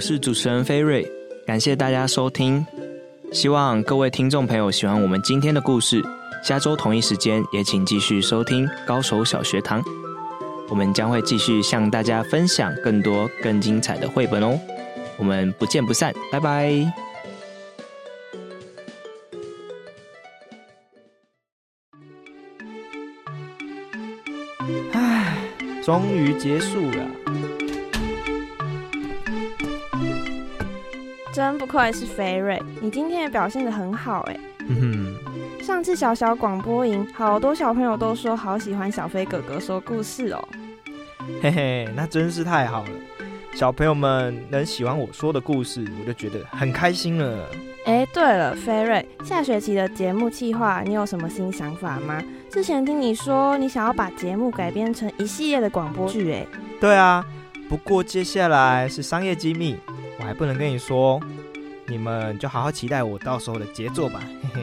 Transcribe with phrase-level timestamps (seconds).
[0.00, 1.06] 我是主持人菲瑞，
[1.46, 2.66] 感谢大家收听，
[3.32, 6.02] 希望各位听众朋友喜欢我们今天的故事。
[6.42, 9.84] 下周同一时间也请继续收听高手小学堂，
[10.70, 14.58] 我们将会继续向大家分享更多更精彩的绘本哦。
[15.18, 16.90] 我们不见不散，拜拜。
[24.92, 25.36] 唉，
[25.84, 27.29] 终于结束了。
[31.32, 34.36] 真不愧是菲瑞，你今天也表现得很好哎。
[34.68, 35.16] 嗯
[35.58, 40.48] 哼，上次小小广播营，好多小朋友都说好喜欢小飞哥哥说故事哦。
[41.42, 42.90] 嘿嘿，那真是太好了，
[43.54, 47.48] 小朋友们能喜欢我说的故事，我就觉得很开心了。
[47.84, 52.22] 哎，对了，菲瑞，下学期的节目计划你有什么新想法吗？
[52.50, 56.46] 之前听你说你想要把节目改编成一系列的广播剧，哎。
[56.80, 57.24] 对啊，
[57.68, 59.76] 不过接下来是商业机密。
[60.20, 61.18] 我还不能跟你说，
[61.86, 64.20] 你们就好好期待我到时候的杰作吧，
[64.54, 64.62] 嘿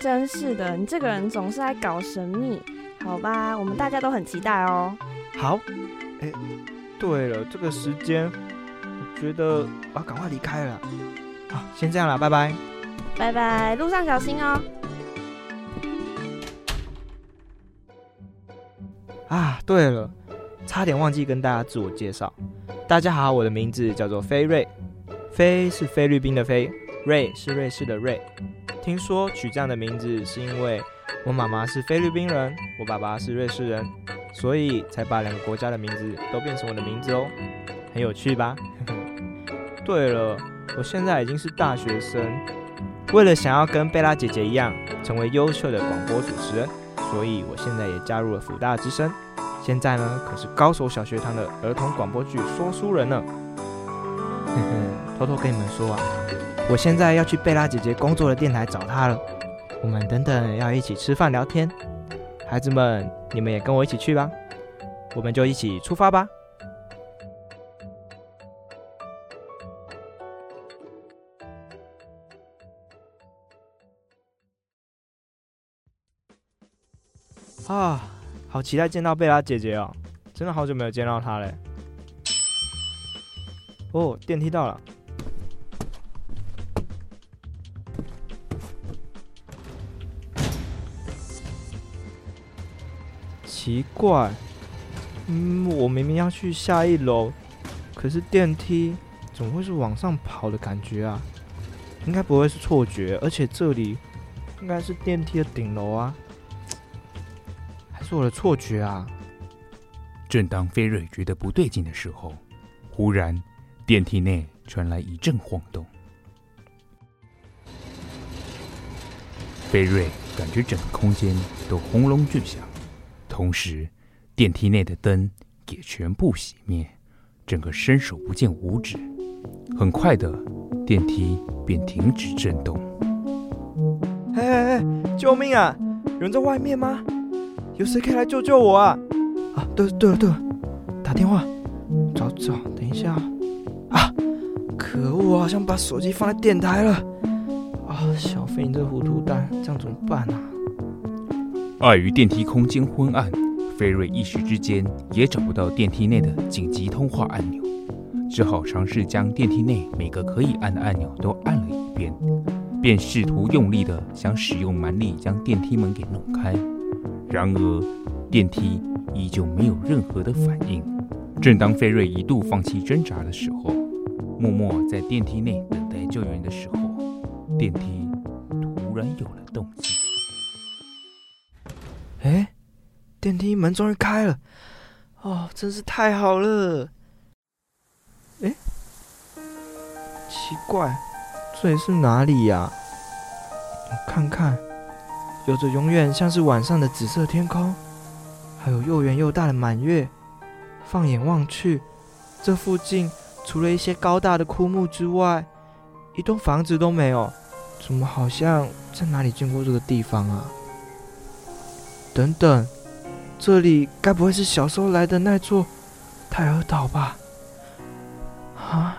[0.00, 2.60] 真是的，你这个人总是爱搞神秘。
[3.04, 4.96] 好吧，我们大家都很期待哦。
[5.38, 5.60] 好，
[6.20, 6.32] 哎，
[6.98, 8.28] 对了，这个时间，
[8.82, 9.60] 我觉得
[9.94, 10.80] 我要赶快离开了。
[11.48, 12.52] 好，先这样了，拜拜。
[13.16, 14.60] 拜拜，路上小心哦。
[19.28, 20.10] 啊，对了，
[20.66, 22.30] 差点忘记跟大家自我介绍。
[22.88, 24.66] 大家好，我的名字叫做菲瑞，
[25.30, 26.70] 菲是菲律宾的菲，
[27.04, 28.20] 瑞是瑞士的瑞。
[28.82, 30.82] 听说取这样的名字是因为
[31.24, 33.86] 我妈妈是菲律宾人，我爸爸是瑞士人，
[34.34, 37.26] 所以才把两个国家的名字都变成我的名字哦，
[37.94, 38.54] 很有趣吧？
[39.84, 40.36] 对了，
[40.76, 42.20] 我现在已经是大学生，
[43.12, 46.68] 为了想要跟贝拉姐姐一样成为优秀的广播主持人，
[47.10, 49.10] 所以我现在也加入了辅大之声。
[49.66, 53.20] 现在呢，可是高手小学堂的儿童广播剧说书人呢。
[55.18, 55.98] 偷偷跟你们说啊，
[56.70, 59.18] 我现在要去贝拉姐姐工作的电台找她了。
[59.82, 61.68] 我们等等要一起吃饭聊天，
[62.48, 64.30] 孩子们，你们也跟我一起去吧。
[65.16, 66.28] 我们就一起出发吧。
[77.66, 78.00] 啊。
[78.48, 79.92] 好期待见到贝拉姐姐哦！
[80.32, 81.54] 真的好久没有见到她嘞。
[83.92, 84.80] 哦，电梯到了。
[93.44, 94.32] 奇怪，
[95.26, 97.32] 嗯，我明明要去下一楼，
[97.94, 98.94] 可是电梯
[99.32, 101.20] 怎么会是往上跑的感觉啊？
[102.06, 103.98] 应该不会是错觉，而且这里
[104.62, 106.14] 应该是电梯的顶楼啊，
[108.08, 109.04] 是我的错觉啊？
[110.28, 112.32] 正当菲瑞觉得不对劲的时候，
[112.88, 113.36] 忽然
[113.84, 115.84] 电梯内传来一阵晃动。
[119.68, 120.06] 菲瑞
[120.38, 121.34] 感觉整个空间
[121.68, 122.62] 都轰隆巨响，
[123.28, 123.88] 同时
[124.36, 125.28] 电梯内的灯
[125.70, 126.88] 也全部熄灭，
[127.44, 128.96] 整个伸手不见五指。
[129.76, 130.32] 很快的，
[130.86, 131.36] 电梯
[131.66, 132.78] 便停止震动。
[134.36, 135.16] 哎哎哎！
[135.18, 135.76] 救命啊！
[136.04, 137.02] 有人在外面吗？
[137.78, 138.98] 有谁可以来救救我啊？
[139.54, 140.40] 啊，对对了对了，
[141.04, 141.44] 打电话。
[142.14, 143.12] 找找，等一下。
[143.90, 144.10] 啊！
[144.78, 146.92] 可恶，我好像把手机放在电台了。
[147.86, 150.40] 啊，小飞，你这糊涂蛋，这样怎么办啊？
[151.80, 153.30] 碍于电梯空间昏暗，
[153.76, 154.82] 菲瑞一时之间
[155.12, 157.62] 也找不到电梯内的紧急通话按钮。
[158.30, 162.12] 只好尝试将电梯内每个可以按的按钮都按了一遍，
[162.80, 166.54] 便试图用力的想使用蛮力将电梯门给弄开。
[167.28, 167.84] 然而，
[168.30, 168.80] 电梯
[169.12, 170.82] 依旧没有任何的反应。
[171.42, 173.74] 正当菲瑞一度放弃挣扎的时候，
[174.38, 176.78] 默默在电梯内等待救援的时候，
[177.58, 178.08] 电梯
[178.50, 179.94] 突然有了动静。
[182.22, 182.48] 哎，
[183.20, 184.38] 电梯门终于开了！
[185.22, 186.88] 哦，真是太好了！
[188.40, 188.54] 哎，
[190.28, 190.96] 奇怪，
[191.60, 192.70] 这里是哪里呀？
[193.90, 194.56] 我看看，
[195.46, 197.74] 有着永远像是晚上的紫色天空，
[198.58, 200.08] 还有又圆又大的满月。
[200.84, 201.80] 放眼望去，
[202.42, 203.10] 这附近
[203.44, 205.44] 除了一些高大的枯木之外，
[206.14, 207.32] 一栋房子都没有。
[207.84, 210.44] 怎么好像在哪里见过这个地方啊？
[212.14, 212.66] 等等，
[213.38, 215.66] 这里该不会是小时候来的那座
[216.30, 217.16] 泰尔岛吧？
[218.56, 218.96] 啊！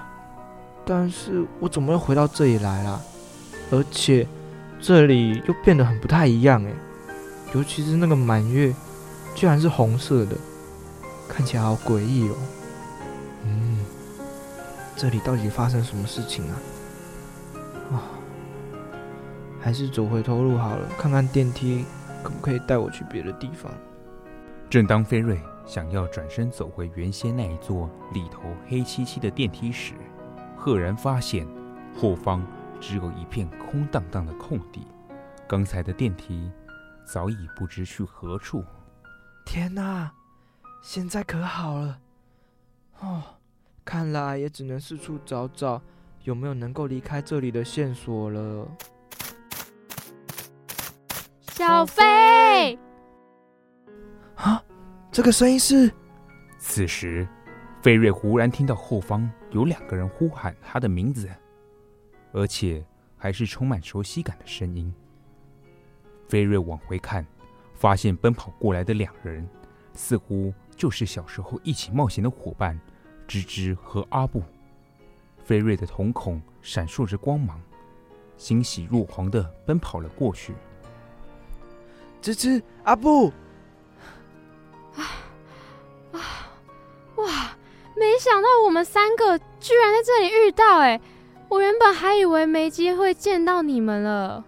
[0.86, 3.02] 但是我怎么又回到这里来了？
[3.72, 4.28] 而且
[4.80, 6.72] 这里又变得很不太一样哎，
[7.54, 8.74] 尤其是那个满月，
[9.36, 10.36] 居然是红色的，
[11.28, 12.36] 看起来好诡异哦。
[13.46, 13.80] 嗯，
[14.96, 16.54] 这里到底发生什么事情啊？
[17.92, 18.04] 啊，
[19.60, 21.86] 还是走回头路好了，看看电梯
[22.24, 23.72] 可不可以带我去别的地方。
[24.70, 29.94] 正当菲瑞想要转身走回原先那一座里头黑漆漆的电梯时，
[30.56, 31.48] 赫然发现
[31.96, 32.46] 后方
[32.80, 34.88] 只有一片空荡荡的空地，
[35.48, 36.52] 刚才的电梯
[37.06, 38.64] 早已不知去何处。
[39.46, 40.12] 天哪，
[40.82, 42.00] 现在可好了！
[43.00, 43.24] 哦，
[43.86, 45.82] 看来也只能四处找找
[46.24, 48.68] 有没有能够离开这里的线索了。
[51.52, 52.78] 小飞。
[54.36, 54.62] 啊！
[55.12, 55.92] 这个声音是……
[56.60, 57.28] 此时，
[57.82, 61.28] 菲瑞忽然听到后方有两个人呼喊他的名字，
[62.38, 62.86] 而且
[63.18, 64.94] 还是充满熟悉感的声音。
[66.30, 67.26] 菲瑞往回看，
[67.74, 69.50] 发现奔跑过来的两人
[69.94, 72.80] 似乎就是小时候一起冒险的伙伴
[73.28, 74.44] 芝芝和阿布。
[75.44, 77.60] 菲瑞的瞳孔闪烁着光芒，
[78.38, 80.54] 欣喜若狂地奔跑了过去。
[82.22, 83.34] 芝芝，阿布。
[84.96, 85.02] 啊
[86.12, 86.20] 啊
[87.16, 87.26] 哇
[87.96, 91.02] 没想到我们三个居然在这里遇到，哎，
[91.50, 94.44] 我原本还以为没机会见到你们了。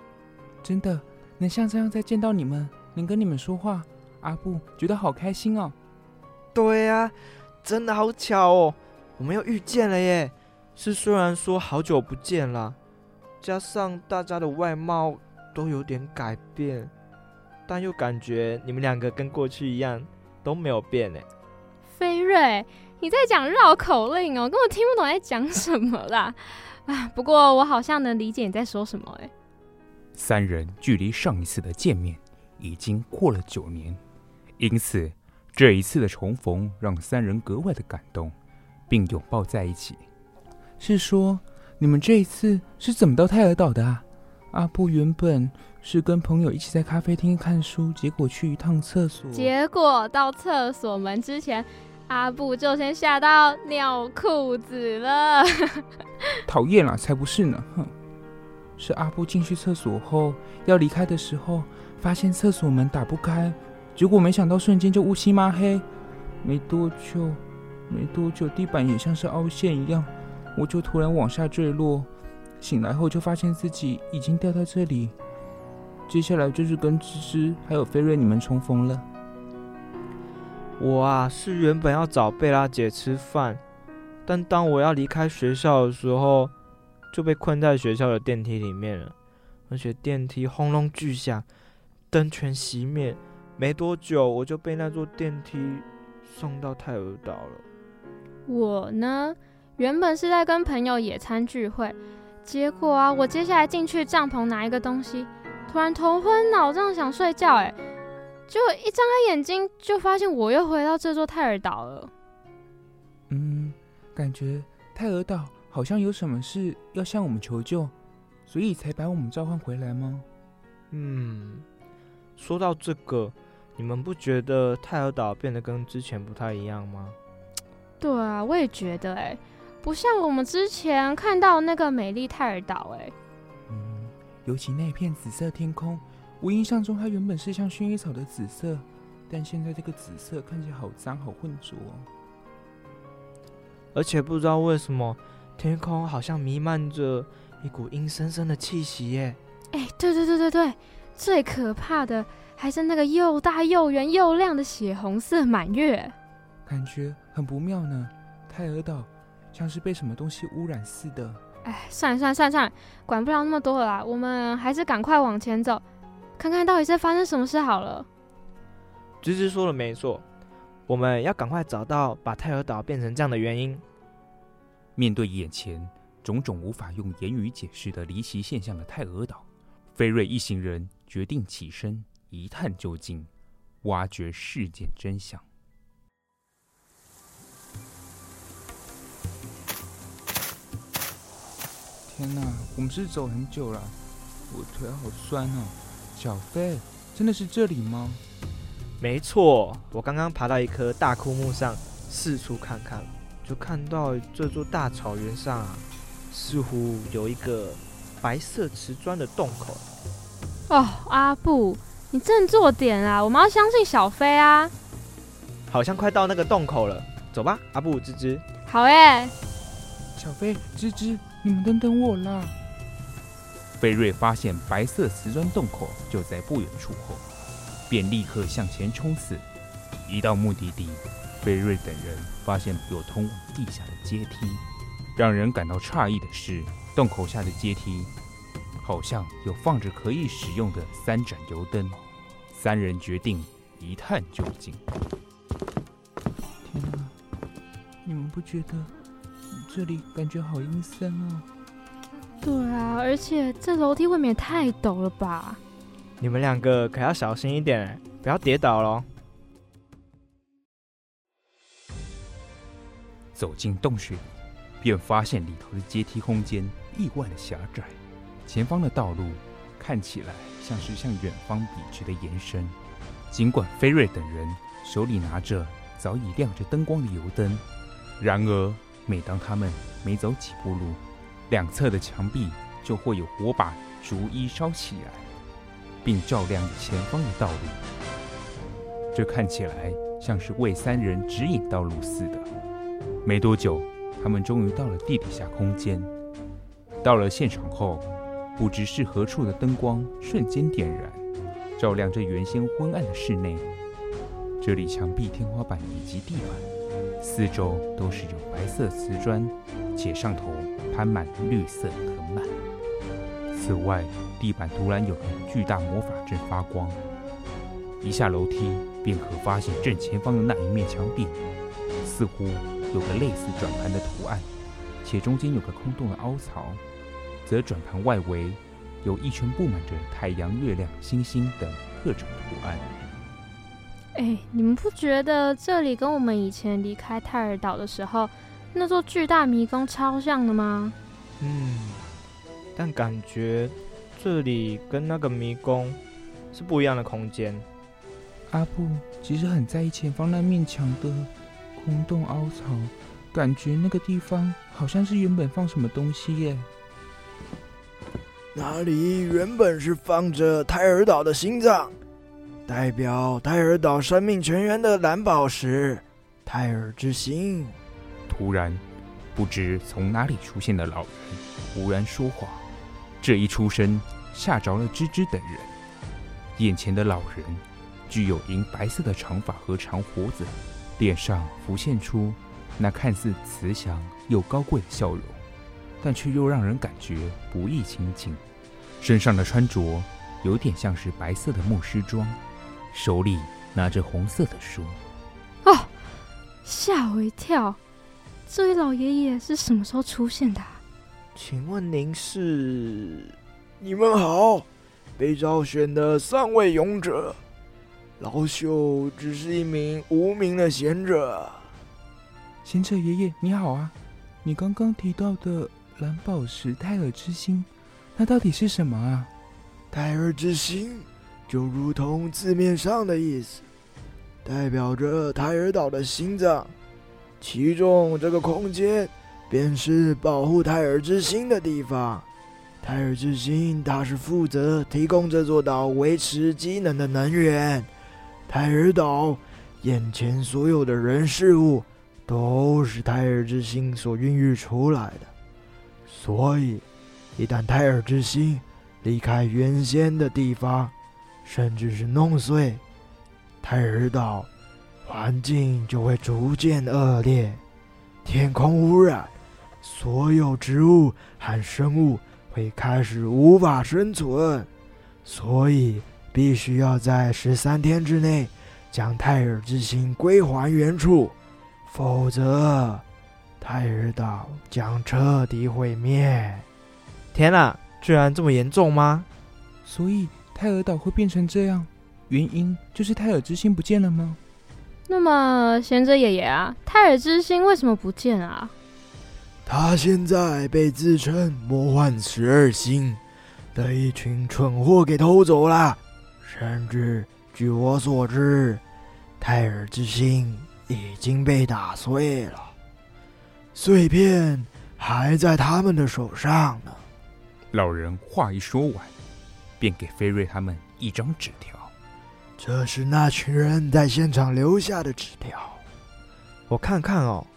[0.61, 0.99] 真的
[1.37, 3.81] 能像这样再见到你们，能跟你们说话，
[4.21, 5.71] 阿布觉得好开心哦。
[6.53, 7.09] 对啊，
[7.63, 8.73] 真的好巧哦，
[9.17, 10.29] 我们又遇见了耶。
[10.75, 12.73] 是虽然说好久不见了，
[13.41, 15.15] 加上大家的外貌
[15.53, 16.89] 都有点改变，
[17.67, 20.05] 但又感觉你们两个跟过去一样
[20.43, 21.23] 都没有变哎。
[21.97, 22.65] 飞瑞。
[23.01, 26.35] 你在讲绕口令哦，根本听不懂在讲什么啦！
[26.89, 29.29] 啊，不过我好像能理解你在说什么哎。
[30.13, 32.17] 三人距离上一次的见面
[32.57, 33.95] 已经过了九年，
[34.57, 35.09] 因此
[35.53, 38.31] 这一次的重逢让三人格外的感动，
[38.89, 39.95] 并拥抱在一起。
[40.79, 41.39] 是说
[41.77, 44.03] 你们这一次是怎么到泰尔岛的啊？
[44.51, 45.49] 阿布原本
[45.81, 51.63] 是跟朋友一起在咖啡厅看书，结果去一趟厕所，结果到厕所门之前。
[52.09, 55.43] 阿布就先吓到尿裤子了，
[56.47, 57.63] 讨厌啦，才不是呢！
[57.75, 57.85] 哼，
[58.77, 60.33] 是阿布进去厕所后
[60.65, 61.61] 要离开的时候，
[61.99, 63.53] 发现厕所门打不开，
[63.93, 65.79] 结果没想到瞬间就乌漆嘛黑，
[66.43, 67.29] 没多久，
[67.89, 70.03] 没多久地板也像是凹陷一样，
[70.57, 72.03] 我就突然往下坠落，
[72.59, 75.09] 醒来后就发现自己已经掉在这里，
[76.07, 78.99] 接下来就是跟芝芝还有菲瑞你们重逢了。
[80.81, 83.57] 我啊，是原本要找贝拉姐吃饭，
[84.25, 86.49] 但当我要离开学校的时候，
[87.13, 89.13] 就被困在学校的电梯里面了，
[89.69, 91.43] 而且电梯轰隆巨响，
[92.09, 93.13] 灯全熄灭，
[93.57, 95.57] 没多久我就被那座电梯
[96.23, 97.61] 送到泰尔岛了。
[98.47, 99.35] 我呢，
[99.77, 101.93] 原本是在跟朋友野餐聚会，
[102.41, 105.27] 结果啊，我接下来进去帐篷拿一个东西，
[105.69, 107.73] 突然头昏脑胀想睡觉，哎，
[108.49, 112.09] 就一张开眼睛就发现我又回到这座泰尔岛了。
[113.29, 113.71] 嗯。
[114.15, 114.61] 感觉
[114.93, 117.87] 泰尔岛好像有什么事要向我们求救，
[118.45, 120.19] 所以才把我们召唤回来吗？
[120.89, 121.61] 嗯，
[122.35, 123.31] 说到这个，
[123.77, 127.07] 你们不觉得泰尔岛变得跟之前不太一样吗？
[127.97, 129.37] 对啊，我也觉得哎，
[129.81, 133.09] 不像我们之前看到那个美丽泰尔岛哎。
[133.69, 134.09] 嗯，
[134.43, 135.97] 尤其那片紫色天空，
[136.41, 138.77] 我印象中它原本是像薰衣草的紫色，
[139.29, 141.77] 但现在这个紫色看起来好脏好浑浊。
[143.93, 145.15] 而且不知道为什么，
[145.57, 147.25] 天空好像弥漫着
[147.63, 149.35] 一股阴森森的气息耶！
[149.71, 150.73] 哎，对对对对对，
[151.15, 152.23] 最可怕的
[152.55, 156.09] 还是那个又大又圆又亮的血红色满月，
[156.65, 158.07] 感觉很不妙呢。
[158.47, 159.03] 泰尔岛
[159.51, 161.33] 像是被什么东西污染似的。
[161.65, 162.71] 哎，算了算了算了算了，
[163.05, 165.81] 管不了那么多了啦，我们还是赶快往前走，
[166.39, 168.03] 看看到底在发生什么事好了。
[169.21, 170.21] 芝芝说的没错。
[170.87, 173.79] 我们要赶快找到把泰尔岛变成这样的原因。
[174.95, 175.87] 面对眼前
[176.23, 179.45] 种种无法用言语解释的离奇现象的泰尔岛，
[179.93, 183.23] 菲瑞一行人决定起身一探究竟，
[183.83, 185.39] 挖掘事件真相。
[192.15, 192.41] 天哪，
[192.77, 193.79] 我们是走很久了，
[194.53, 195.88] 我腿好酸哦。
[196.19, 196.77] 小飞，
[197.17, 198.09] 真的是这里吗？
[198.99, 201.73] 没错，我刚刚爬到一棵大枯木上，
[202.09, 203.01] 四处看看，
[203.47, 205.77] 就看到这座大草原上啊，
[206.33, 207.69] 似乎有一个
[208.21, 209.77] 白色瓷砖的洞口。
[210.67, 211.77] 哦，阿布，
[212.11, 213.23] 你振作点啊！
[213.23, 214.69] 我们要相信小飞啊！
[215.71, 218.37] 好像快到那个洞口了，走吧，阿布、吱吱。
[218.67, 219.25] 好耶！
[220.17, 222.43] 小飞、吱吱，你们等等我啦！
[223.79, 227.15] 菲瑞发现白色瓷砖洞口就在不远处后。
[227.89, 229.35] 便立刻向前冲刺。
[230.07, 230.87] 一到目的地，
[231.41, 234.47] 菲瑞等人发现有通往地下的阶梯。
[235.17, 236.63] 让人感到诧异的是，
[236.95, 238.05] 洞口下的阶梯
[238.83, 241.89] 好像有放着可以使用的三盏油灯。
[242.61, 243.43] 三人决定
[243.79, 244.71] 一探究竟。
[246.71, 247.09] 天哪，
[248.05, 248.73] 你们不觉得
[249.73, 251.43] 这里感觉好阴森啊？
[252.41, 255.57] 对啊，而且这楼梯未免太陡了吧？
[256.19, 259.03] 你们两个可要小心一点，不要跌倒喽！
[263.33, 264.17] 走进洞穴，
[264.81, 266.67] 便发现里头的阶梯空间
[266.97, 267.83] 意外的狭窄，
[268.45, 269.23] 前方的道路
[269.77, 272.67] 看起来像是向远方笔直的延伸。
[273.31, 274.47] 尽管菲瑞等人
[274.83, 275.65] 手里拿着
[275.97, 277.57] 早已亮着灯光的油灯，
[278.21, 278.73] 然而
[279.05, 279.71] 每当他们
[280.03, 280.93] 每走几步路，
[281.49, 282.49] 两侧的墙壁
[282.83, 285.11] 就会有火把逐一烧起来。
[286.01, 292.39] 并照亮前方的道路，这看起来像是为三人指引道路似的。
[293.25, 293.81] 没多久，
[294.23, 296.01] 他们终于到了地底下空间。
[297.03, 297.99] 到了现场后，
[298.57, 301.11] 不知是何处的灯光瞬间点燃，
[301.77, 303.57] 照亮这原先昏暗的室内。
[304.61, 309.47] 这里墙壁、天花板以及地板，四周都是有白色瓷砖，
[309.97, 310.47] 且上头
[310.99, 312.43] 攀满绿色藤蔓。
[313.57, 314.03] 此外，
[314.37, 316.91] 地板突然有个巨大魔法阵发光，
[318.03, 318.69] 一下楼梯
[319.01, 321.25] 便可发现正前方的那一面墙壁，
[322.03, 322.43] 似乎
[322.93, 324.37] 有个类似转盘的图案，
[325.05, 326.65] 且中间有个空洞的凹槽，
[327.45, 328.51] 则转盘外围
[329.05, 331.71] 有一圈布满着太阳、月亮、星星等
[332.03, 332.77] 各种图案。
[334.15, 338.29] 哎，你们不觉得这里跟我们以前离开泰尔岛的时候
[338.73, 340.91] 那座巨大迷宫超像的吗？
[341.41, 341.77] 嗯，
[342.77, 343.69] 但感觉。
[344.21, 345.93] 这里跟那个迷宫
[346.51, 347.57] 是不一样的空间。
[348.51, 348.85] 阿布
[349.23, 351.09] 其实很在意前方那面墙的
[351.85, 352.65] 空洞凹槽，
[353.31, 356.57] 感觉那个地方好像是原本放什么东西耶。
[358.53, 361.89] 那里原本是放着泰尔岛的心脏，
[362.67, 365.97] 代表泰尔岛生命泉源的蓝宝石——
[366.43, 367.65] 泰尔之心。
[368.29, 368.77] 突然，
[369.35, 371.09] 不知从哪里出现的老人
[371.73, 372.47] 忽然说话。
[373.21, 373.99] 这一出声
[374.33, 375.59] 吓着了芝芝等人。
[376.59, 377.43] 眼前的老人
[378.09, 380.45] 具有银白色的长发和长胡子，
[380.99, 382.33] 脸上浮现出
[382.77, 385.21] 那看似慈祥又高贵的笑容，
[386.03, 387.17] 但却又让人感觉
[387.51, 388.35] 不易亲近。
[389.01, 390.01] 身上的穿着
[390.43, 392.27] 有点像是白色的牧师装，
[392.93, 393.37] 手里
[393.73, 394.83] 拿着红色的书。
[395.65, 395.77] 哦，
[396.63, 397.73] 吓我一跳！
[398.51, 400.81] 这位老爷爷是什么时候出现的啊？
[401.35, 403.23] 请问您是？
[403.79, 404.65] 你们好，
[405.19, 407.35] 被召选的三位勇者。
[408.17, 411.47] 老朽只是一名无名的贤者。
[412.63, 413.91] 贤者爷爷，你好啊！
[414.41, 417.63] 你刚刚提到的蓝宝石泰尔之心，
[418.17, 419.27] 那到底是什么啊？
[419.91, 420.99] 泰尔之心，
[421.47, 423.61] 就如同字面上的意思，
[424.43, 426.65] 代表着泰尔岛的心脏。
[427.39, 429.07] 其中这个空间，
[429.49, 432.21] 便是保护泰尔之心的地方。
[432.81, 437.83] 泰尔之心，它是负责提供这座岛维持机能的能源。
[438.47, 439.37] 泰尔岛
[439.81, 441.83] 眼前所有的人事物。
[442.29, 445.25] 都是泰尔之心所孕育出来的，
[446.05, 446.79] 所以
[447.37, 448.61] 一旦泰尔之心
[449.01, 450.87] 离开原先的地方，
[451.43, 452.77] 甚至是弄碎，
[453.63, 454.45] 泰尔岛
[455.09, 457.51] 环境就会逐渐恶劣，
[458.23, 459.27] 天空污染，
[459.81, 462.19] 所有植物和生物
[462.51, 464.63] 会开始无法生存，
[465.23, 465.99] 所以
[466.31, 468.47] 必须要在十三天之内
[468.91, 471.31] 将泰尔之心归还原处。
[471.91, 472.95] 否则，
[473.59, 476.53] 泰尔岛将彻底毁灭。
[477.33, 479.25] 天哪，居然这么严重吗？
[479.83, 481.83] 所以泰尔岛会变成这样，
[482.27, 484.37] 原因就是泰尔之心不见了吗？
[485.09, 488.69] 那么，贤者爷爷啊，泰尔之心为什么不见啊？
[489.65, 493.17] 他现在被自称魔幻十二星
[493.73, 495.97] 的一群蠢货给偷走了，
[496.47, 498.77] 甚至据我所知，
[499.39, 500.55] 泰尔之心。
[500.91, 502.59] 已经被打碎了，
[503.75, 504.65] 碎片
[504.97, 506.91] 还在他们的手上呢。
[507.73, 509.05] 老人话一说完，
[509.77, 511.78] 便给菲瑞他们一张纸条。
[512.61, 515.57] 这是那群人在现场留下的纸条。
[516.67, 517.47] 我看看哦，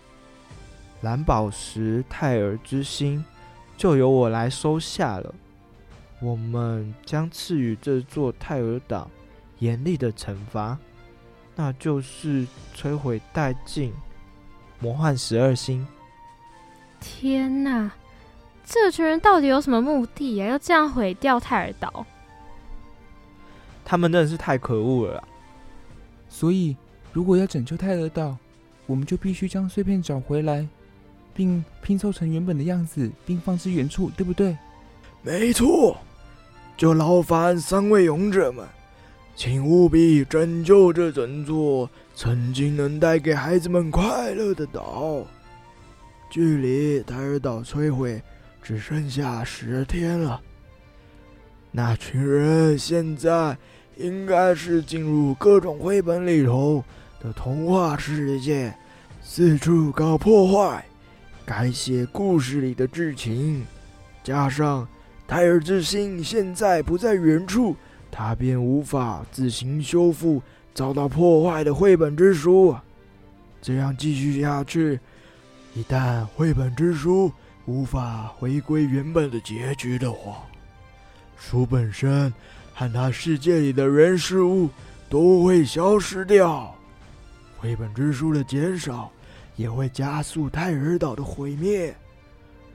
[1.00, 3.22] 蓝宝石泰尔之心
[3.76, 5.34] 就由我来收下了。
[6.20, 9.10] 我们将赐予这座泰尔岛
[9.58, 10.78] 严厉的惩罚。
[11.56, 13.92] 那就是摧毁殆尽
[14.78, 15.84] 魔幻十二星。
[17.00, 17.90] 天哪，
[18.64, 20.46] 这群人到底有什么目的呀？
[20.46, 22.06] 要这样毁掉泰尔岛？
[23.84, 25.22] 他们真的是太可恶了。
[26.28, 26.76] 所以，
[27.12, 28.36] 如果要拯救泰尔岛，
[28.86, 30.66] 我们就必须将碎片找回来，
[31.34, 34.56] 并拼凑成原本的样子，并放置原处，对不对？
[35.22, 35.96] 没错，
[36.76, 38.66] 就劳烦三位勇者们。
[39.34, 45.24] 请务必拯救这整座曾经能带给孩子们快乐的岛。
[46.28, 48.20] 距离泰尔岛摧毁
[48.62, 50.40] 只剩下十天了。
[51.74, 53.56] 那群人现在
[53.96, 56.84] 应该是进入各种绘本里头
[57.18, 58.74] 的童话世界，
[59.22, 60.84] 四处搞破坏，
[61.46, 63.64] 改写故事里的剧情。
[64.22, 64.86] 加上
[65.26, 67.74] 泰尔之心现在不在原处。
[68.14, 70.42] 他便无法自行修复
[70.74, 72.76] 遭到破坏的绘本之书。
[73.62, 75.00] 这样继续下去，
[75.72, 77.32] 一旦绘本之书
[77.64, 80.44] 无法回归原本的结局的话，
[81.44, 82.32] 书本身
[82.72, 84.70] 和他世界里的人事物
[85.10, 86.72] 都会消失掉。
[87.58, 89.10] 绘本之书的减少
[89.56, 91.94] 也会加速泰尔岛的毁灭。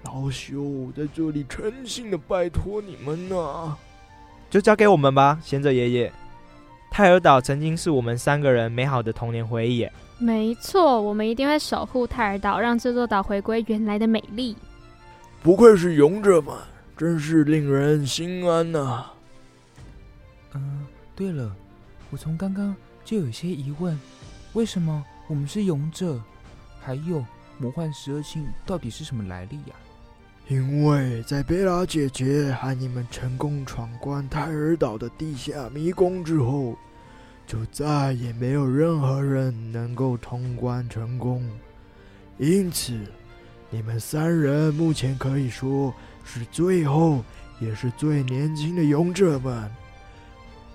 [0.03, 3.77] 老朽在这里诚心的拜托你们呐、啊！
[4.49, 6.13] 就交给我们吧，贤者爷爷。
[6.91, 9.87] 泰尔岛曾经是我们三个人美好的童年回忆。
[10.19, 14.55] 没错，我们一定会守护泰尔岛，让这座岛回归原来的美丽。
[15.41, 16.53] 不愧是勇者们，
[16.97, 19.13] 真是令人心安呐、啊。
[20.53, 21.55] 嗯、呃，对了，
[22.09, 23.97] 我从刚刚就有些疑问：
[24.53, 26.19] 为什么我们是勇者？
[26.81, 27.23] 还有
[27.59, 29.85] 魔幻十二星到底是什么来历呀、啊？
[30.47, 36.77] 因为在贝拉姐姐和你们成功闯关泰尔岛的地下迷宫之后，
[37.45, 41.45] 就再也没有任何人能够通关成功。
[42.37, 42.97] 因此，
[43.69, 45.93] 你们三人目前可以说
[46.27, 47.23] 是最后
[47.59, 49.67] 也是最年轻的勇者们。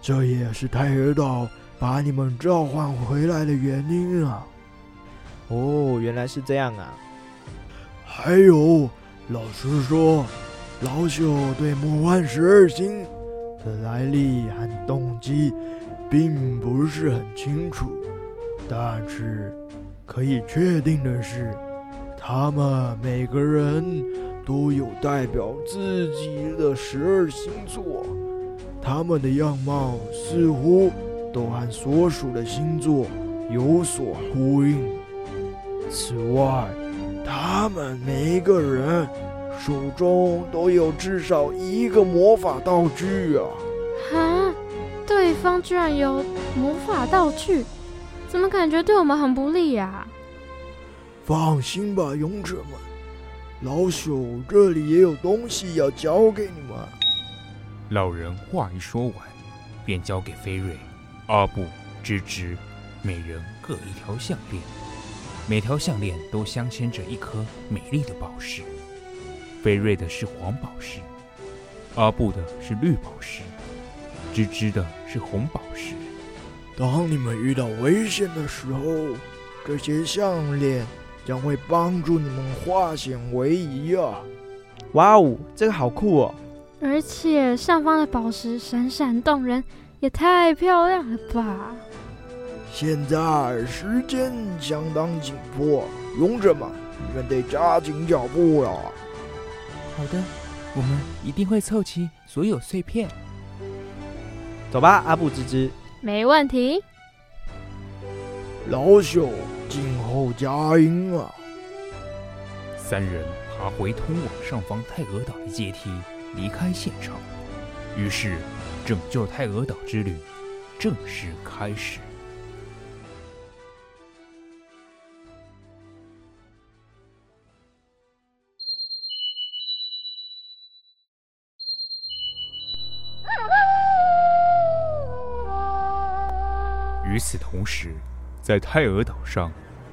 [0.01, 1.47] 这也是泰尔岛
[1.79, 4.45] 把你们召唤回来的原因啊！
[5.49, 6.93] 哦，原来是这样啊！
[8.05, 8.91] 还有。
[9.29, 10.27] 老实说，
[10.81, 13.05] 老朽对魔幻十二星
[13.65, 15.55] 的来历和动机
[16.11, 17.93] 并不是很清楚，
[18.69, 19.55] 但是
[20.05, 21.57] 可以确定的是，
[22.19, 24.05] 他们每个人
[24.45, 28.05] 都有代表自己的十二星座，
[28.81, 30.91] 他们的样貌似乎
[31.33, 33.07] 都和所属的星座
[33.51, 34.85] 有所呼应。
[35.91, 36.69] 此外，
[37.25, 39.07] 他们每一个人
[39.61, 43.45] 手中都有至少一个魔法道具啊！
[44.11, 44.55] 哈，
[45.07, 46.25] 对方居然有
[46.57, 47.65] 魔法道具，
[48.27, 50.07] 怎么感觉对我们很不利呀？
[51.25, 52.81] 放心吧，勇者们，
[53.65, 56.77] 老朽这里也有东西要交给你们。
[57.91, 59.15] 老人话一说完，
[59.87, 60.77] 便交给菲瑞、
[61.29, 61.65] 阿布、
[62.03, 62.57] 吱吱，
[63.03, 64.61] 每人各一条项链。
[65.47, 68.63] 每条项链都镶嵌着一颗美丽的宝石。
[69.63, 70.99] 菲瑞的是黄宝石，
[71.95, 73.43] 阿布的是绿宝石，
[74.35, 75.95] 吱吱的是红宝石。
[76.77, 79.17] 当你们遇到危险的时候，
[79.65, 80.85] 这些项链
[81.25, 84.21] 将会帮助你们化险为夷啊！
[84.93, 86.35] 哇哦，这个好酷哦！
[86.81, 89.63] 而且上方的宝石闪闪动人，
[90.01, 91.75] 也太漂亮了吧！
[92.73, 95.85] 现在时间相当紧迫，
[96.19, 96.69] 勇者们，
[97.09, 98.71] 你们得加紧脚步了。
[99.97, 100.23] 好的，
[100.75, 103.09] 我们一定会凑齐所有碎片。
[104.73, 105.71] 走吧，阿布吱吱。
[106.01, 106.83] 没问题。
[108.69, 109.29] 老朽
[109.73, 111.35] 静候佳音啊！
[112.77, 115.91] 三人爬回通往上方太娥岛的阶梯，
[116.37, 117.17] 离开现场。
[117.97, 118.37] 于是，
[118.85, 120.15] 拯救太娥岛之旅
[120.79, 122.01] 正式开始。
[137.07, 137.95] 与此同时，
[138.43, 139.51] 在太娥岛上，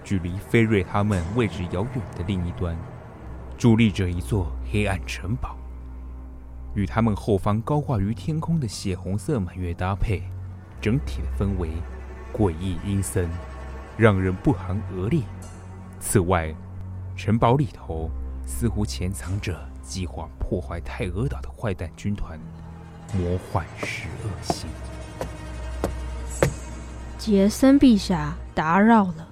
[0.09, 2.75] 距离菲瑞他们位置遥远的另一端，
[3.59, 5.55] 伫立着一座黑暗城堡。
[6.73, 10.23] 与他们后方高挂于天空的血红色满月搭配，
[10.81, 11.69] 整体的氛围
[12.33, 13.29] 诡异阴森，
[13.97, 15.25] 让人不寒而栗。
[15.99, 16.51] 此外，
[17.15, 18.09] 城堡里头
[18.47, 22.39] 似乎潜藏着计划破坏太娥岛的坏蛋军团——
[23.13, 24.67] 魔幻十恶星。
[27.19, 29.27] 杰森陛下，打扰了。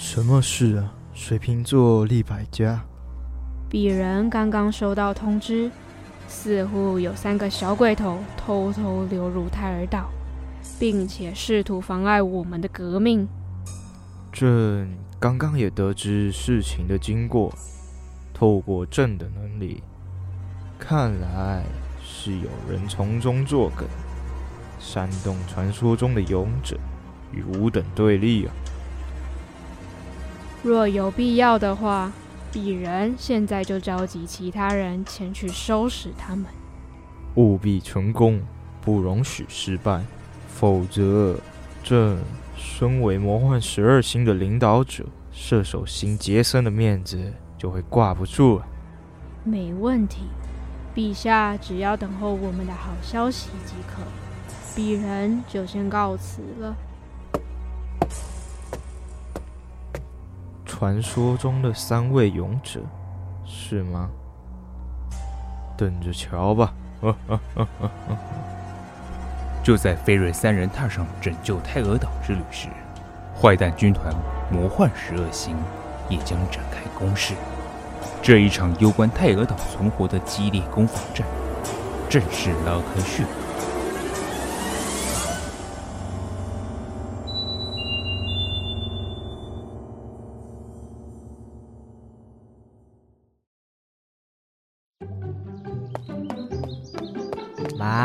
[0.00, 0.94] 什么事啊？
[1.12, 2.80] 水瓶座立百家。
[3.68, 5.68] 鄙人刚刚收到通知，
[6.28, 10.08] 似乎有三个小鬼头偷偷流入太尔岛，
[10.78, 13.26] 并且试图妨碍我们的革命。
[14.32, 17.52] 朕刚刚也得知事情的经过，
[18.32, 19.82] 透过朕的能力，
[20.78, 21.64] 看来
[22.04, 23.84] 是有人从中作梗。
[24.78, 26.78] 煽动传说中的勇者
[27.32, 28.54] 与吾等对立啊！
[30.62, 32.12] 若有必要的话，
[32.52, 36.46] 鄙人现在就召集其他人前去收拾他们。
[37.36, 38.40] 务必成功，
[38.80, 40.02] 不容许失败，
[40.48, 41.38] 否则
[41.84, 42.18] 朕
[42.56, 48.66] 身为魔幻十二星的领导者，射手星杰森的面子就会挂不住了。
[49.44, 50.22] 没问题，
[50.94, 54.02] 陛下只要等候我们的好消息即可。
[54.74, 56.76] 鄙人就先告辞了。
[60.78, 62.78] 传说中的三位勇者，
[63.44, 64.08] 是吗？
[65.76, 66.72] 等着瞧吧！
[69.60, 72.68] 就在菲瑞三人踏上拯救泰俄岛之旅时，
[73.36, 74.14] 坏蛋军团
[74.52, 75.56] 魔幻十二星
[76.08, 77.34] 也将展开攻势。
[78.22, 81.26] 这一场攸关泰俄岛存活的激烈攻防战，
[82.08, 83.47] 正式拉开序幕。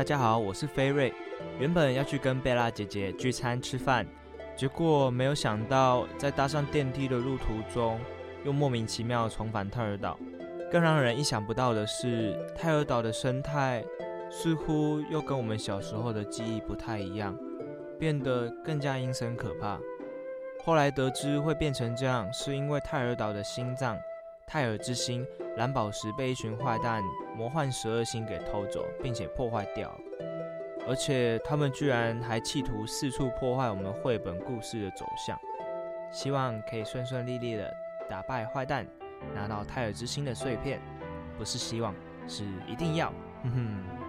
[0.00, 1.12] 大家好，我是菲瑞。
[1.58, 4.06] 原本要去跟贝拉姐姐聚餐吃饭，
[4.56, 8.00] 结果没有想到在搭上电梯的路途中，
[8.42, 10.18] 又莫名其妙重返泰尔岛。
[10.72, 13.84] 更让人意想不到的是，泰尔岛的生态
[14.30, 17.36] 似乎又跟我们小时候的记忆不太一样，
[17.98, 19.78] 变得更加阴森可怕。
[20.64, 23.98] 后来得知会变成这样，是因为泰尔岛的心脏——
[24.48, 25.26] 泰尔之心
[25.58, 27.02] 蓝宝石被一群坏蛋
[27.40, 29.90] 魔幻十二星给偷走，并且破坏掉。
[30.86, 35.40] 而且他们居然还企图四处破坏我们绘本故事的走向。
[36.12, 37.72] 希望可以顺顺利利的
[38.10, 38.86] 打败坏蛋。
[39.34, 40.82] 拿到泰尔之星的碎片，
[41.38, 41.94] 不是希望，
[42.28, 43.10] 是一定要。
[43.42, 43.99] 哼哼。